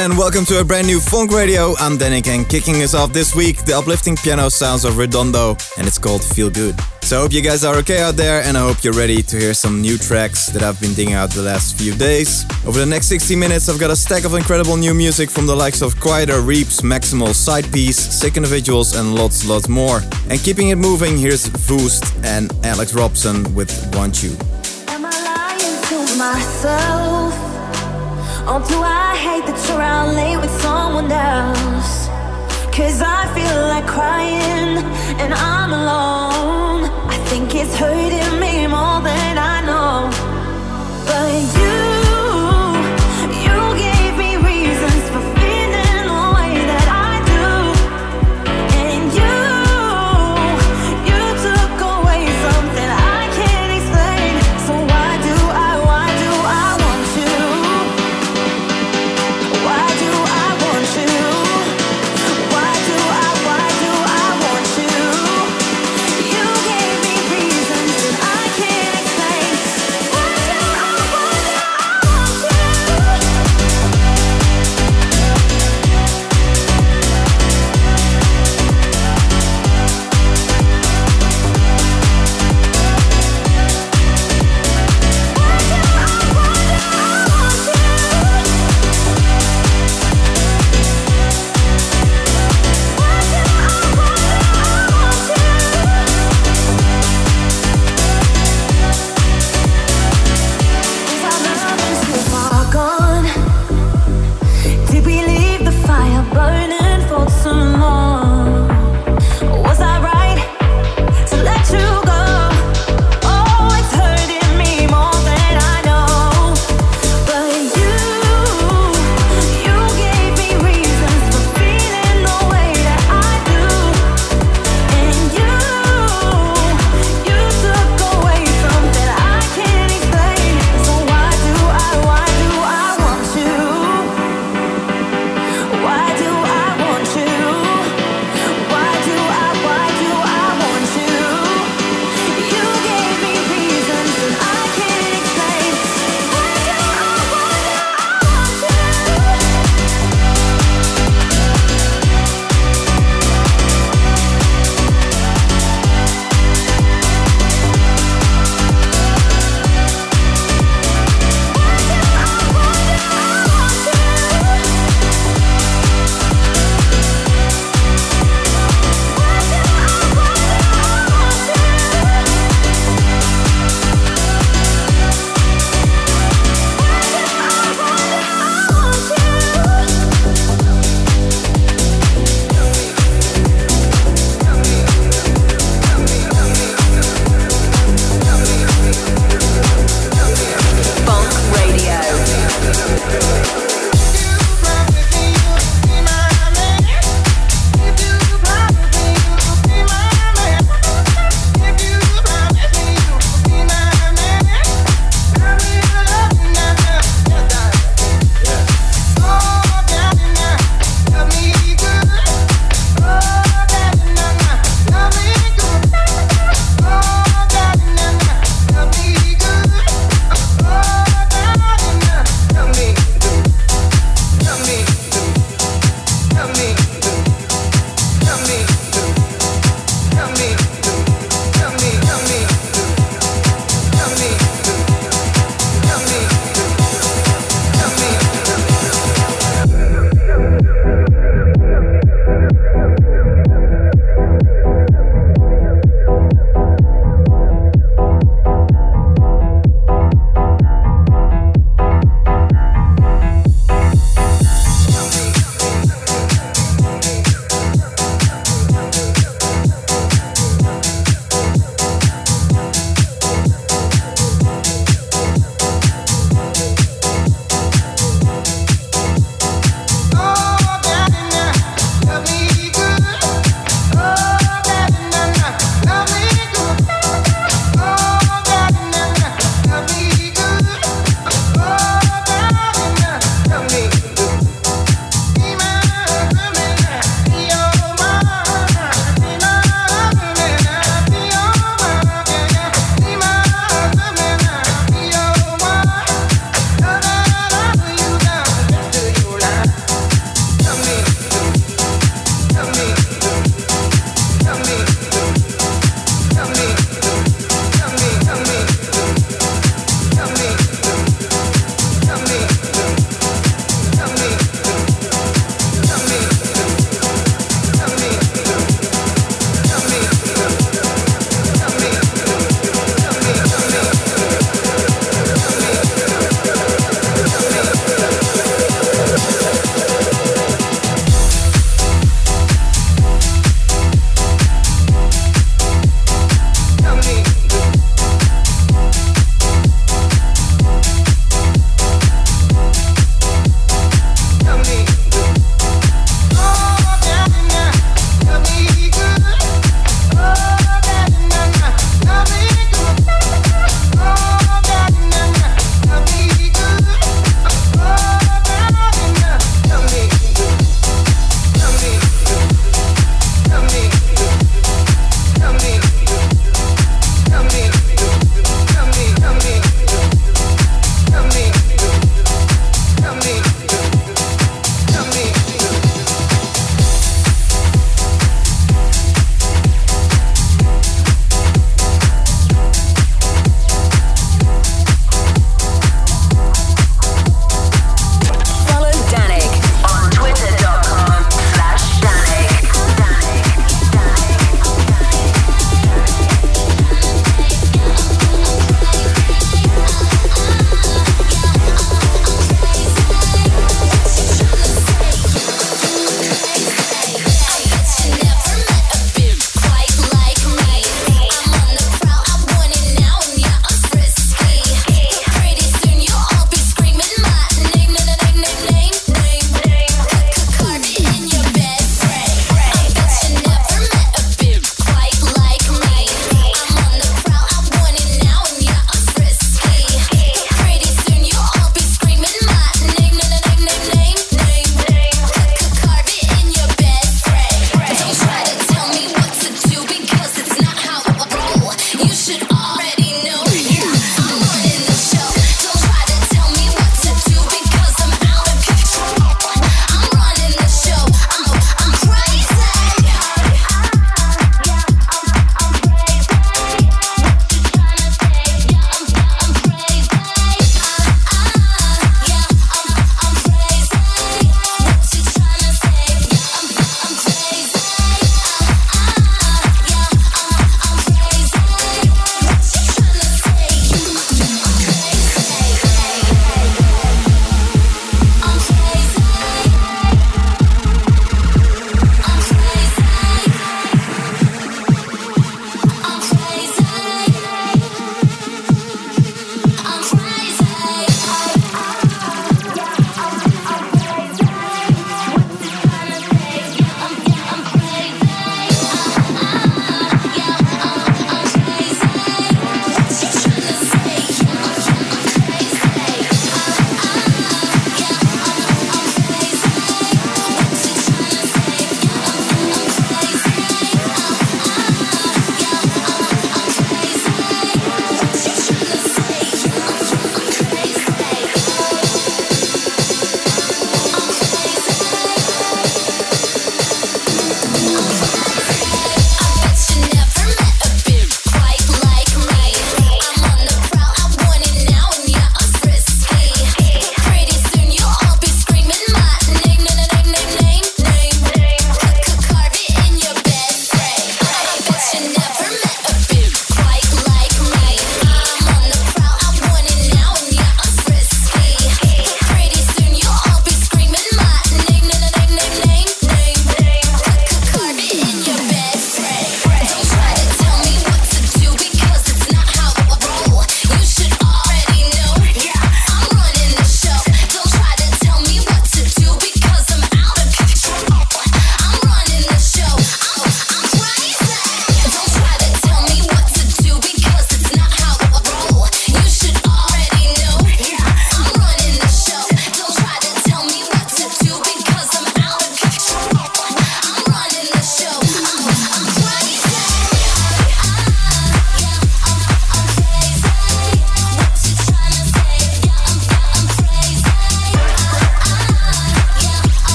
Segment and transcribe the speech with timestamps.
[0.00, 1.74] Then, welcome to a brand new Funk Radio.
[1.78, 5.86] I'm Danik and kicking us off this week, the uplifting piano sounds of Redondo, and
[5.86, 6.74] it's called Feel Good.
[7.02, 9.36] So I hope you guys are okay out there, and I hope you're ready to
[9.36, 12.46] hear some new tracks that I've been digging out the last few days.
[12.66, 15.54] Over the next 60 minutes, I've got a stack of incredible new music from the
[15.54, 20.00] likes of Quieter, Reaps, Maximal, Side Piece, Sick Individuals, and lots, lots more.
[20.30, 24.34] And keeping it moving, here's Voost and Alex Robson with Want You.
[24.88, 27.49] Am I lying to myself?
[28.48, 32.08] Or do I hate that you're out late with someone else?
[32.74, 34.78] Cause I feel like crying
[35.20, 36.90] and I'm alone.
[37.14, 40.08] I think it's hurting me more than I know.
[41.06, 41.59] But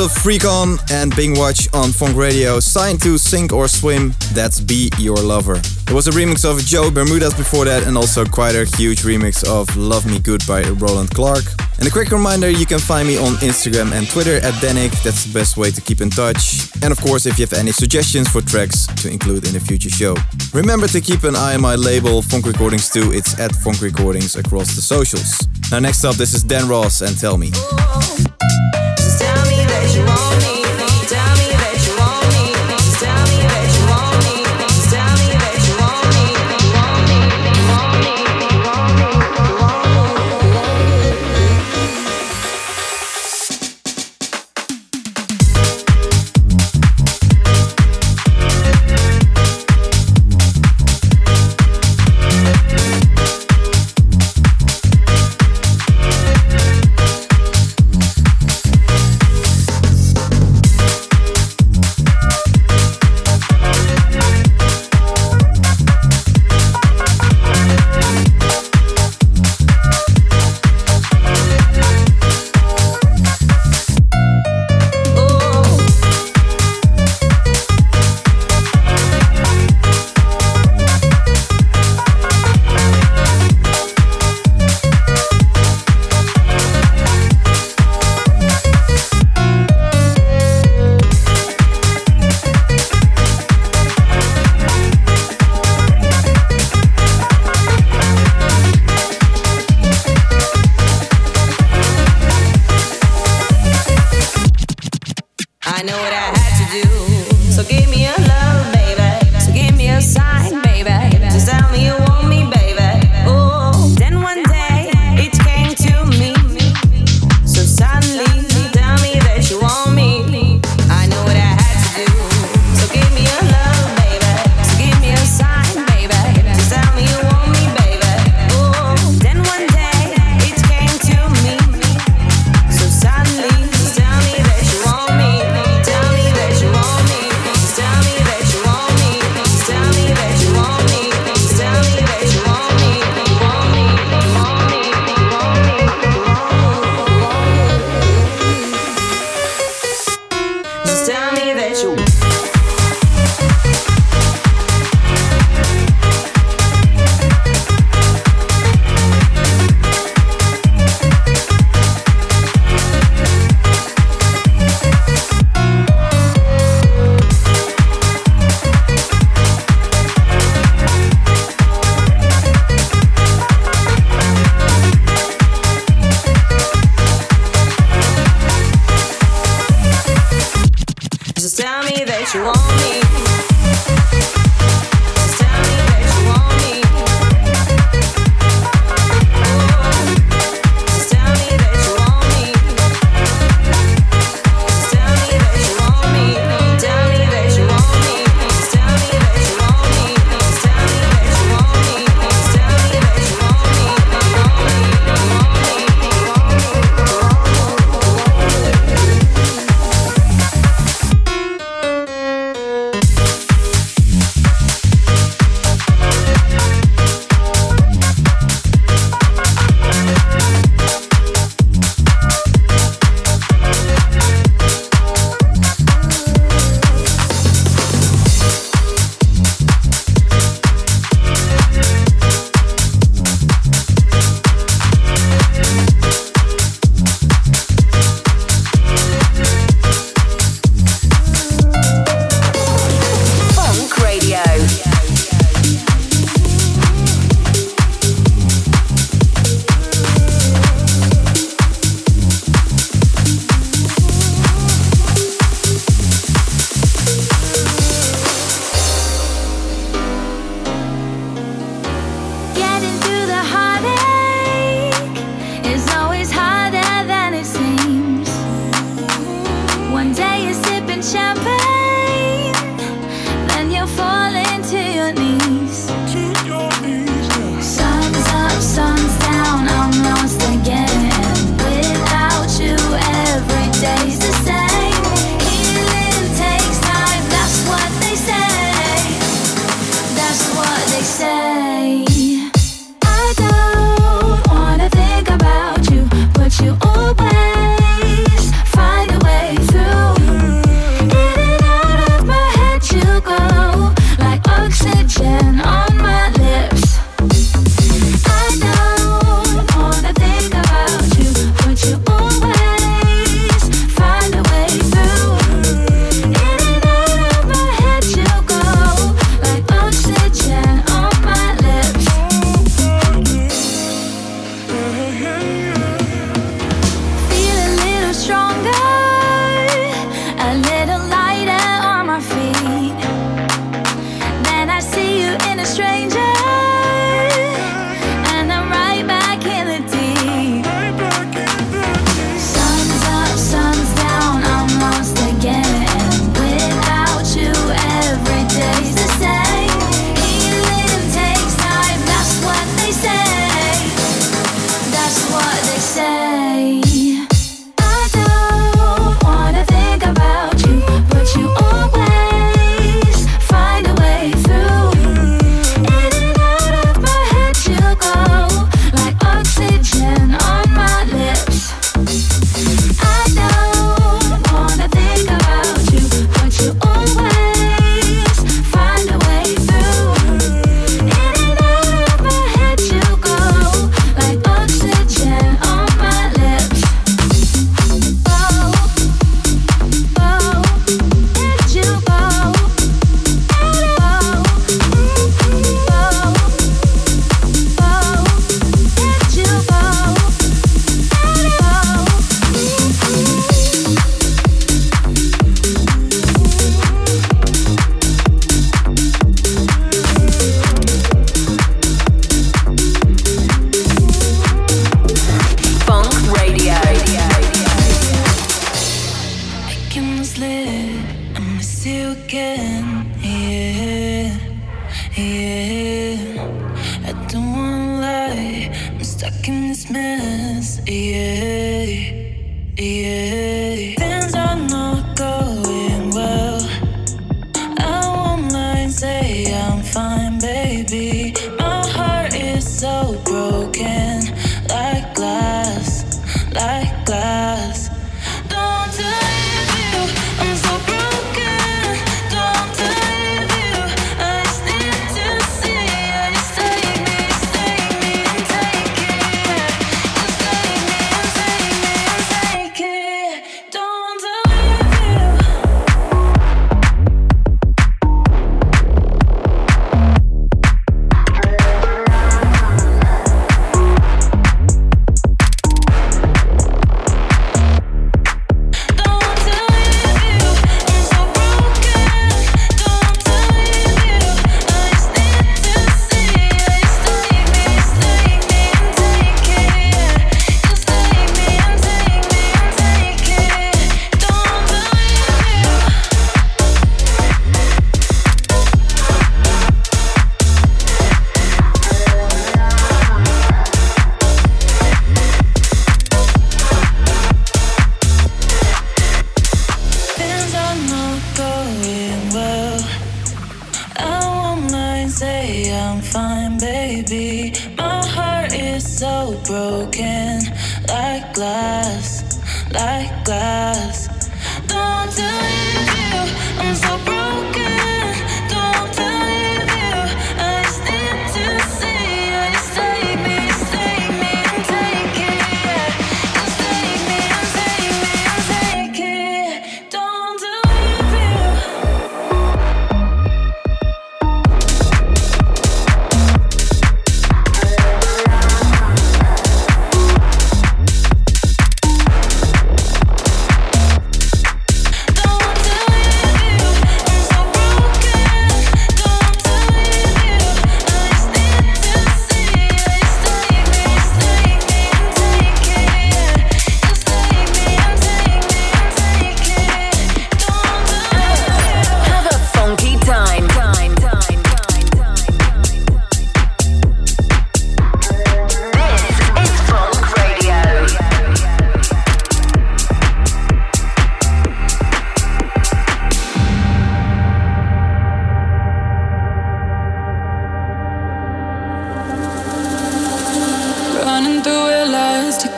[0.00, 4.14] sound of Freak On and Bing Watch on Funk Radio, signed to Sink or Swim,
[4.32, 5.56] that's Be Your Lover.
[5.86, 9.44] There was a remix of Joe Bermudez before that, and also quite a huge remix
[9.44, 11.44] of Love Me Good by Roland Clark.
[11.78, 15.24] And a quick reminder you can find me on Instagram and Twitter at Danik, that's
[15.24, 16.70] the best way to keep in touch.
[16.82, 19.90] And of course, if you have any suggestions for tracks to include in a future
[19.90, 20.14] show.
[20.52, 24.36] Remember to keep an eye on my label, Funk Recordings too, it's at Funk Recordings
[24.36, 25.46] across the socials.
[25.70, 27.50] Now, next up, this is Dan Ross and Tell Me.
[27.54, 28.29] Oh.
[30.06, 30.59] Let's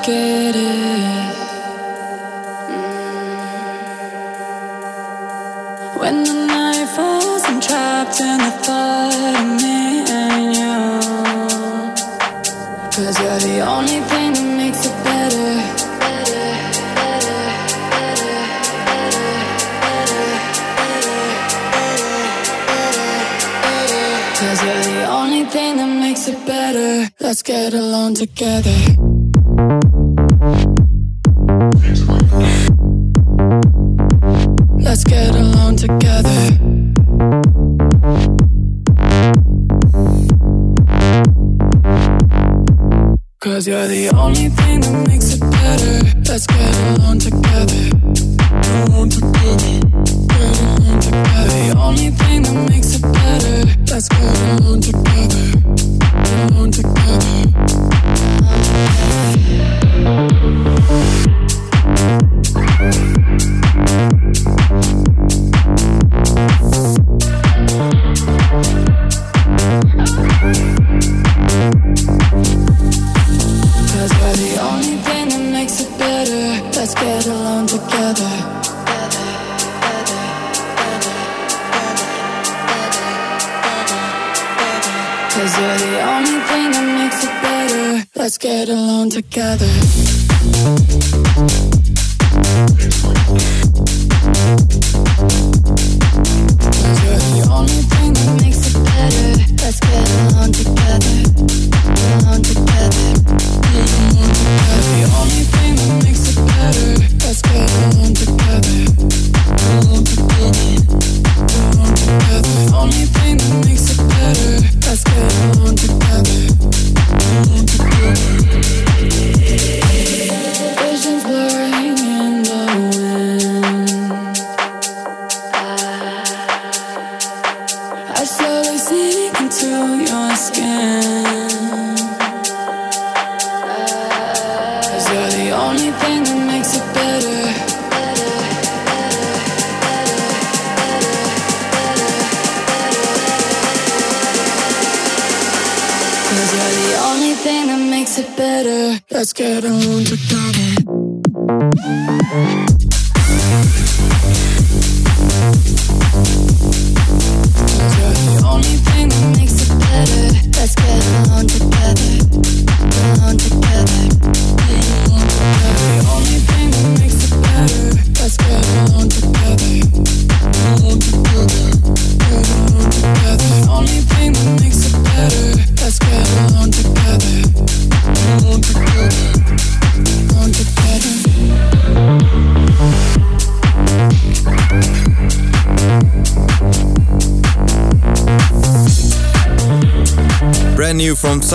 [0.04, 1.34] get it.
[2.68, 3.10] Mm.
[6.00, 10.78] When the night falls, I'm trapped in the thought of me and you.
[12.94, 15.50] Cause you're the only thing that makes it better.
[24.40, 27.08] Cause you're the only thing that makes it better.
[27.20, 29.21] Let's get alone together.
[44.22, 44.71] only thing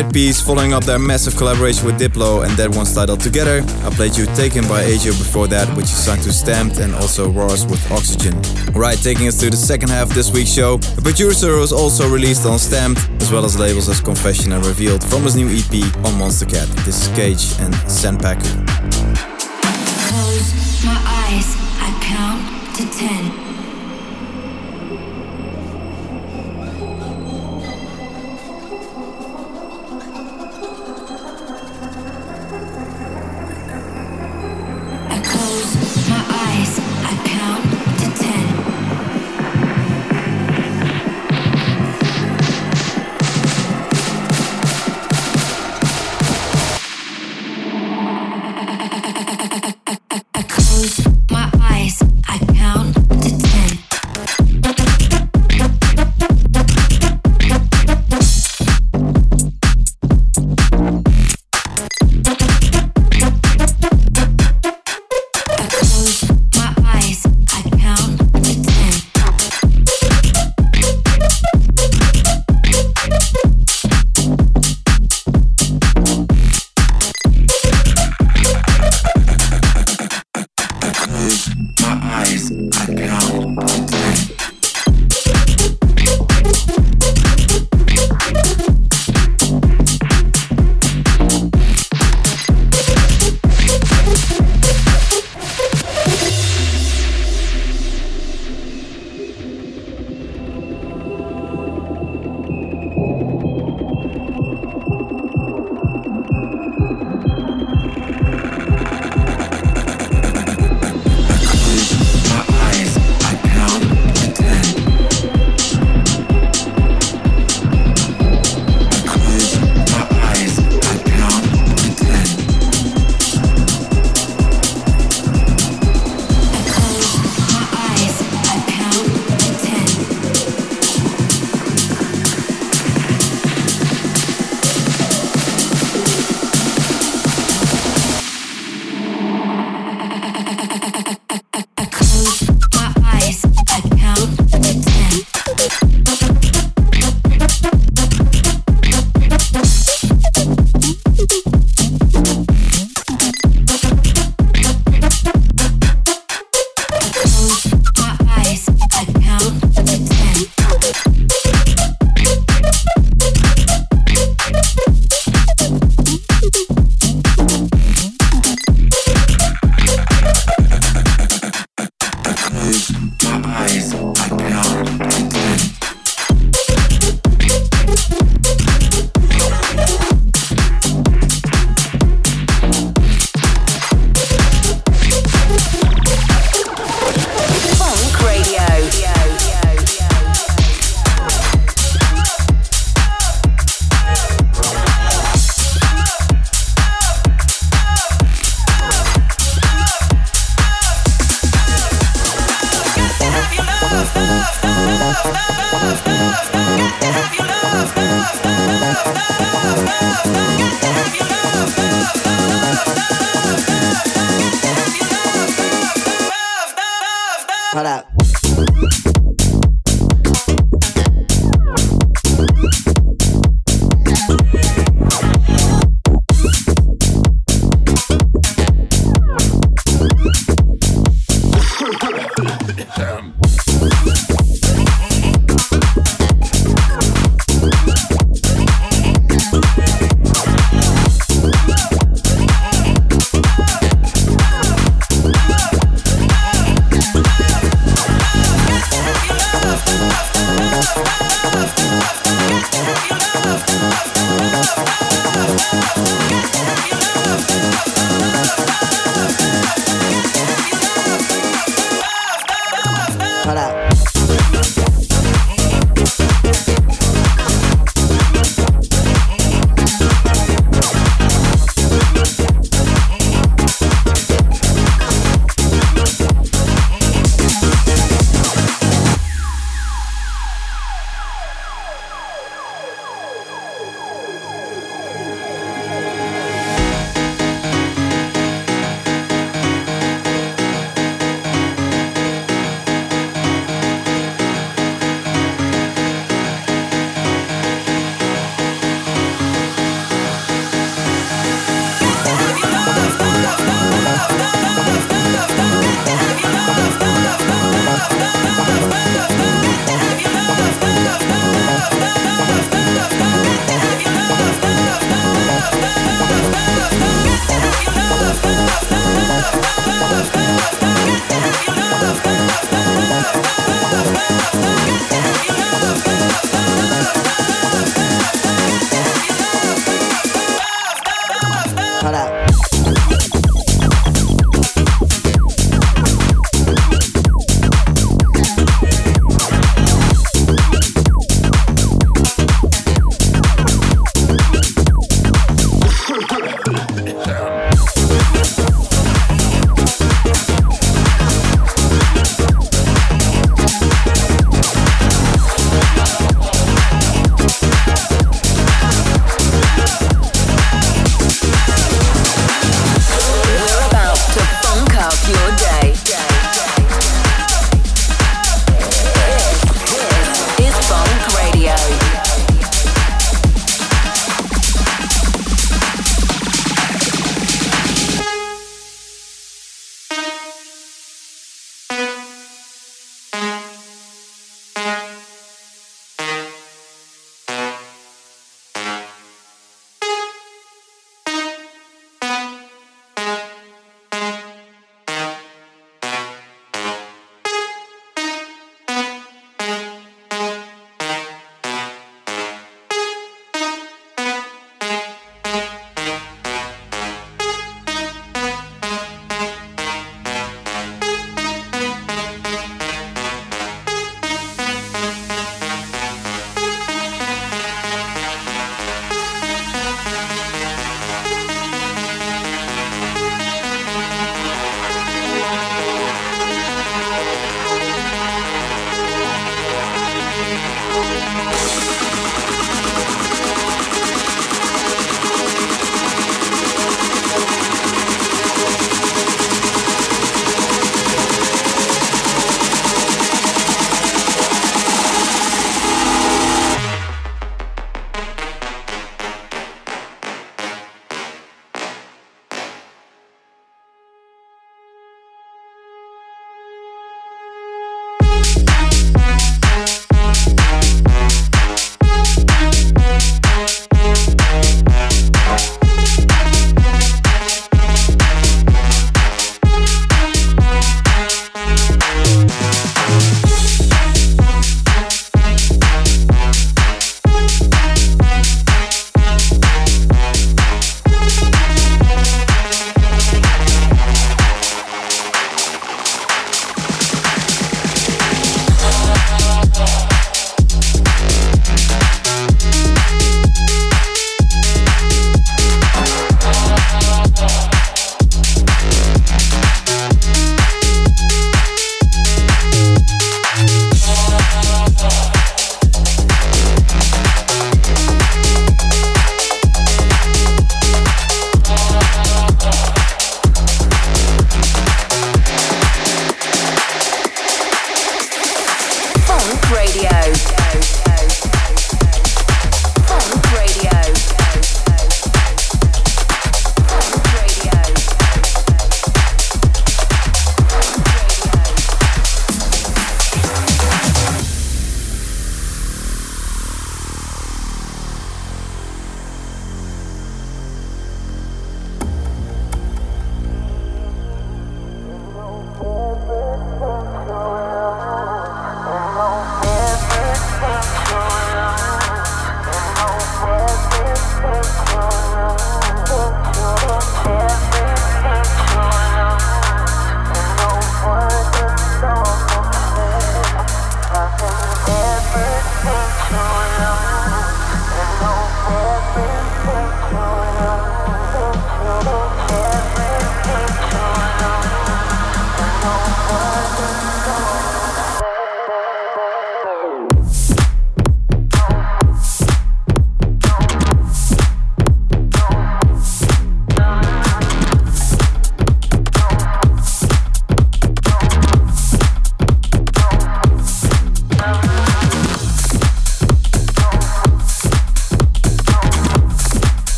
[0.00, 3.62] Side Piece, following up their massive collaboration with Diplo and that one's titled Together.
[3.84, 7.30] I played you Taken by Asia before that, which is signed to Stamped, and also
[7.30, 8.34] Roars with Oxygen.
[8.72, 10.76] Right, taking us to the second half of this week's show.
[10.96, 15.04] A producer was also released on Stamped, as well as labels as Confession and Revealed
[15.04, 16.66] from his new EP on Monstercat.
[16.86, 18.59] This is Cage and Senpaku.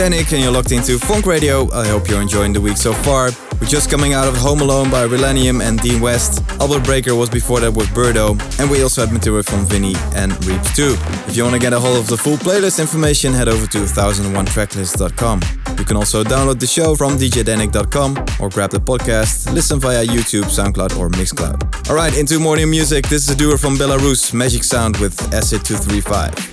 [0.00, 1.70] Dannic and you're locked into Fonk Radio.
[1.74, 3.32] I hope you're enjoying the week so far.
[3.60, 6.42] We're just coming out of Home Alone by Relenium and Dean West.
[6.58, 8.30] Albert Breaker was before that with Birdo.
[8.58, 10.96] And we also had material from Vinny and Reeps too.
[11.28, 13.78] If you want to get a hold of the full playlist information, head over to
[13.80, 15.40] 1001tracklist.com.
[15.78, 20.44] You can also download the show from djdanik.com or grab the podcast, listen via YouTube,
[20.44, 21.90] SoundCloud or Mixcloud.
[21.90, 23.06] Alright, into new music.
[23.08, 26.49] This is a duo from Belarus, Magic Sound with Acid 235.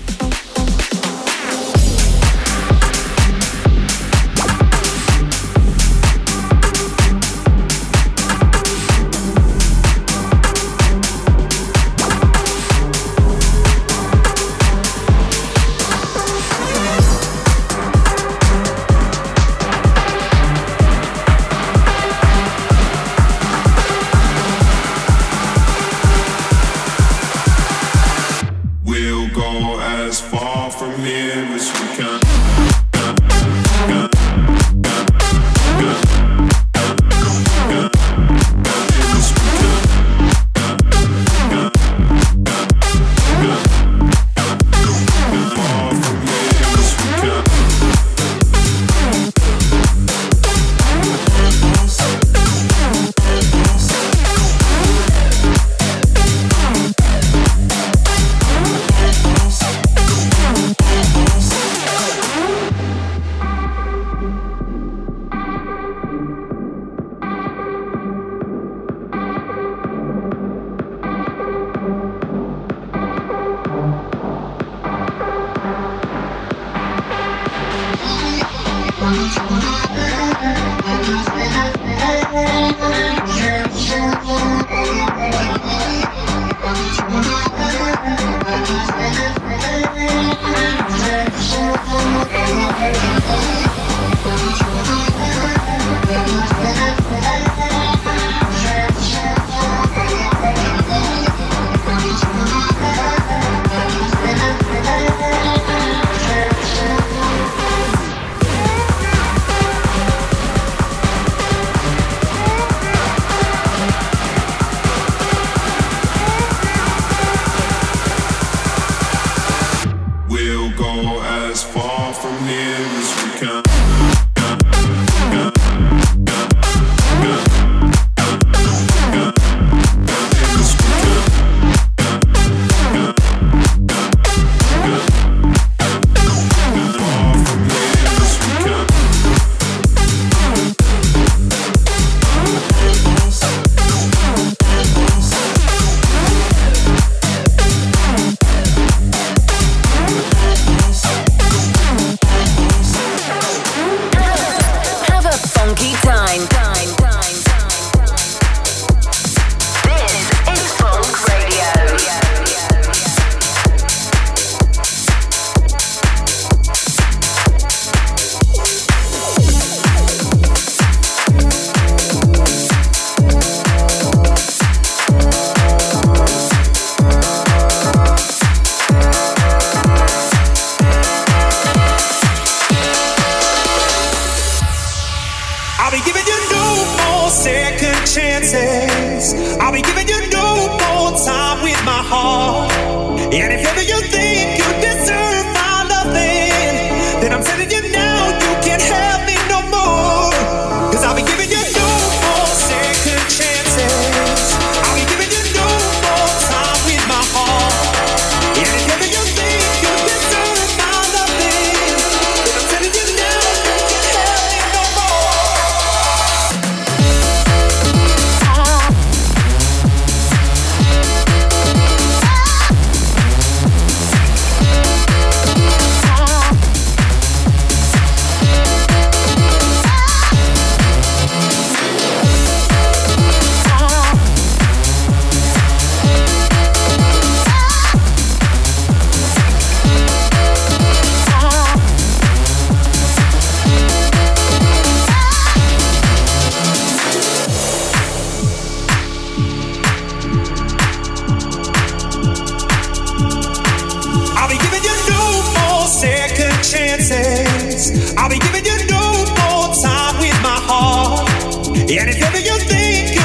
[262.47, 263.16] You think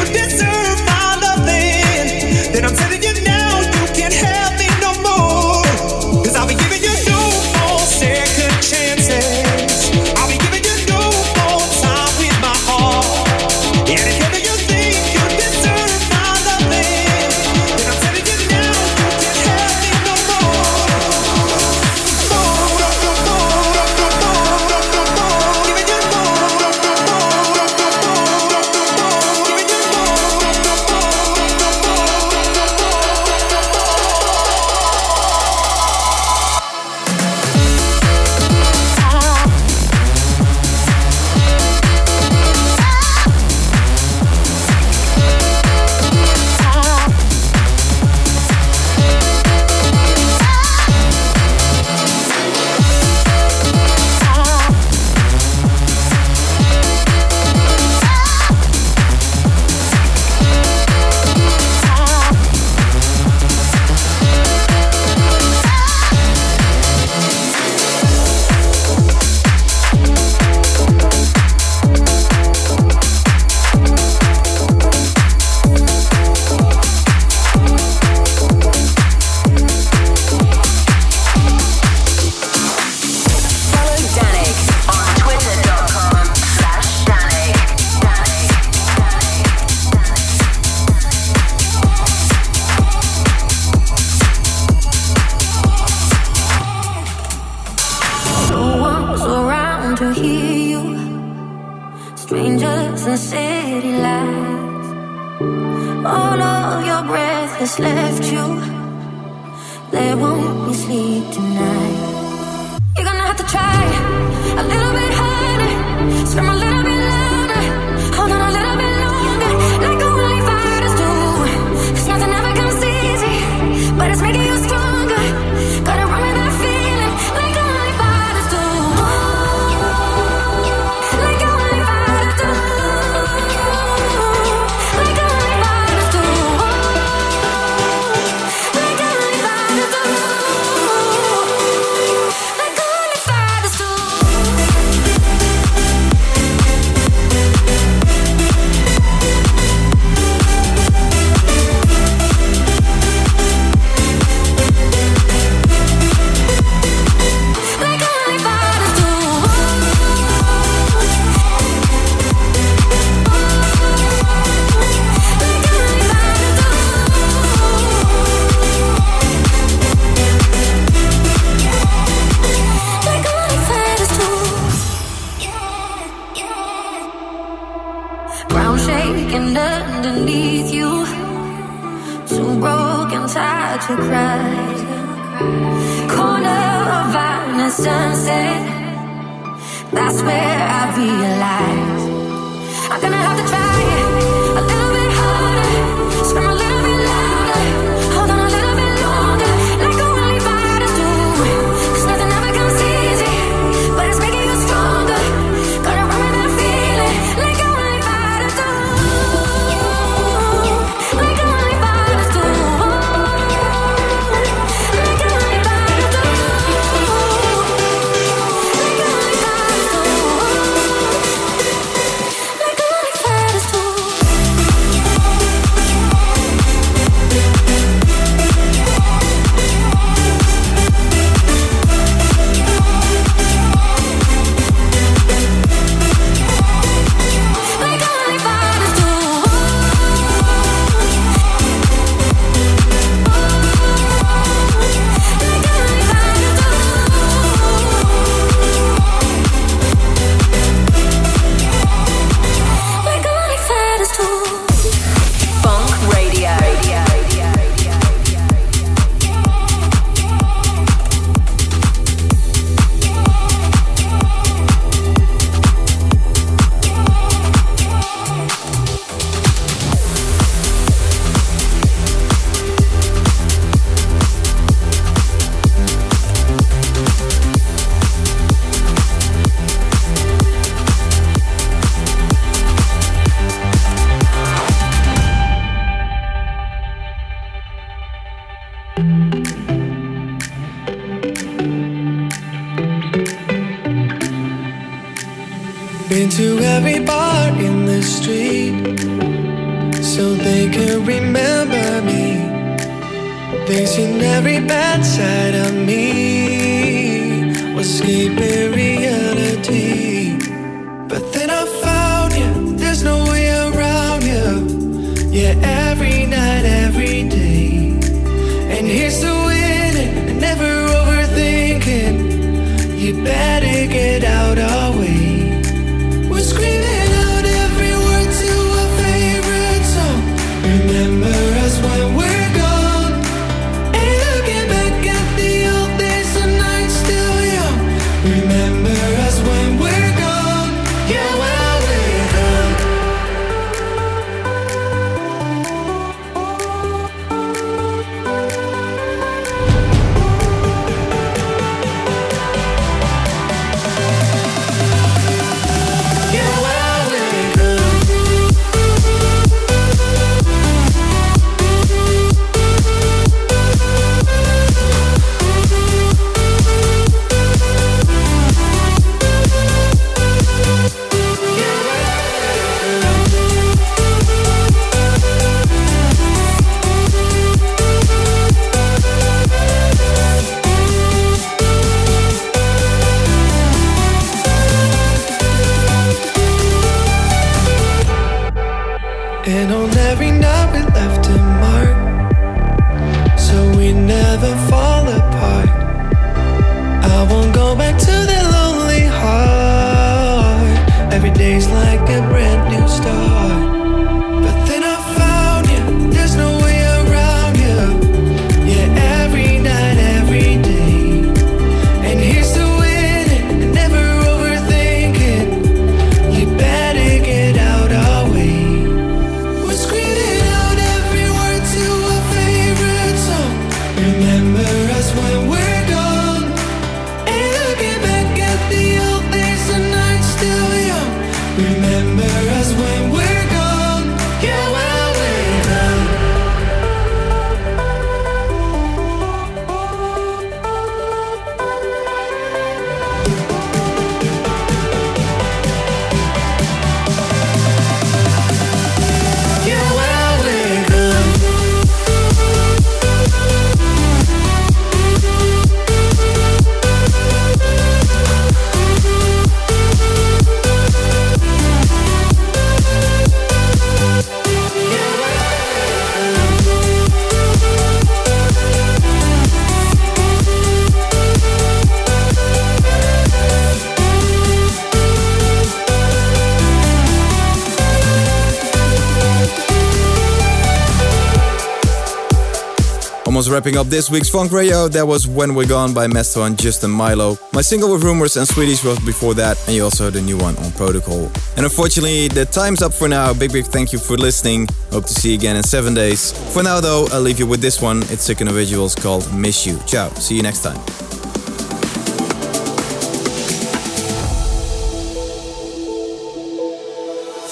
[483.53, 484.89] wrapping up this week's Fonk Radio.
[484.89, 487.39] That was When We're Gone by Mesto and Justin Mylo.
[487.53, 490.39] My single with Rumors and Swedish was before that, and you also heard a new
[490.39, 491.31] one on Protocol.
[491.57, 493.35] And unfortunately, the time's up for now.
[493.35, 494.69] Big, big thank you for listening.
[494.91, 496.33] Hope to see you again in seven days.
[496.55, 497.99] For now, though, I'll leave you with this one.
[498.05, 499.79] It's Sick Individuals called Miss You.
[499.87, 500.09] Ciao.
[500.15, 500.79] See you next time.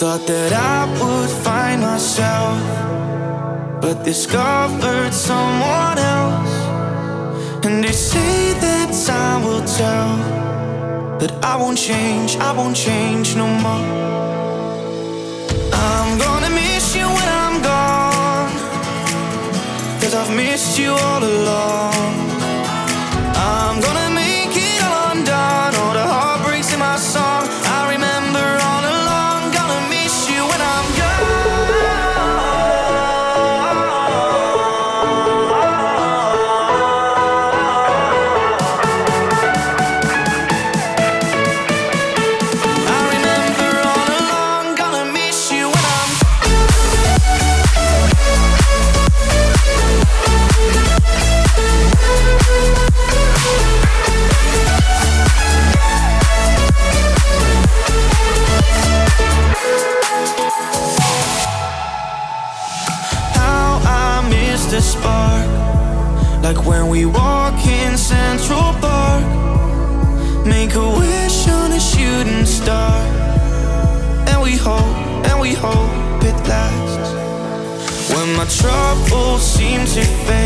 [0.00, 3.09] Thought that I would find myself
[3.80, 6.54] but discovered someone else.
[7.64, 13.46] And they say that time will tell, but I won't change, I won't change no
[13.46, 13.86] more.
[15.72, 18.52] I'm gonna miss you when I'm gone,
[20.00, 22.29] cause I've missed you all along.
[79.96, 80.39] you feel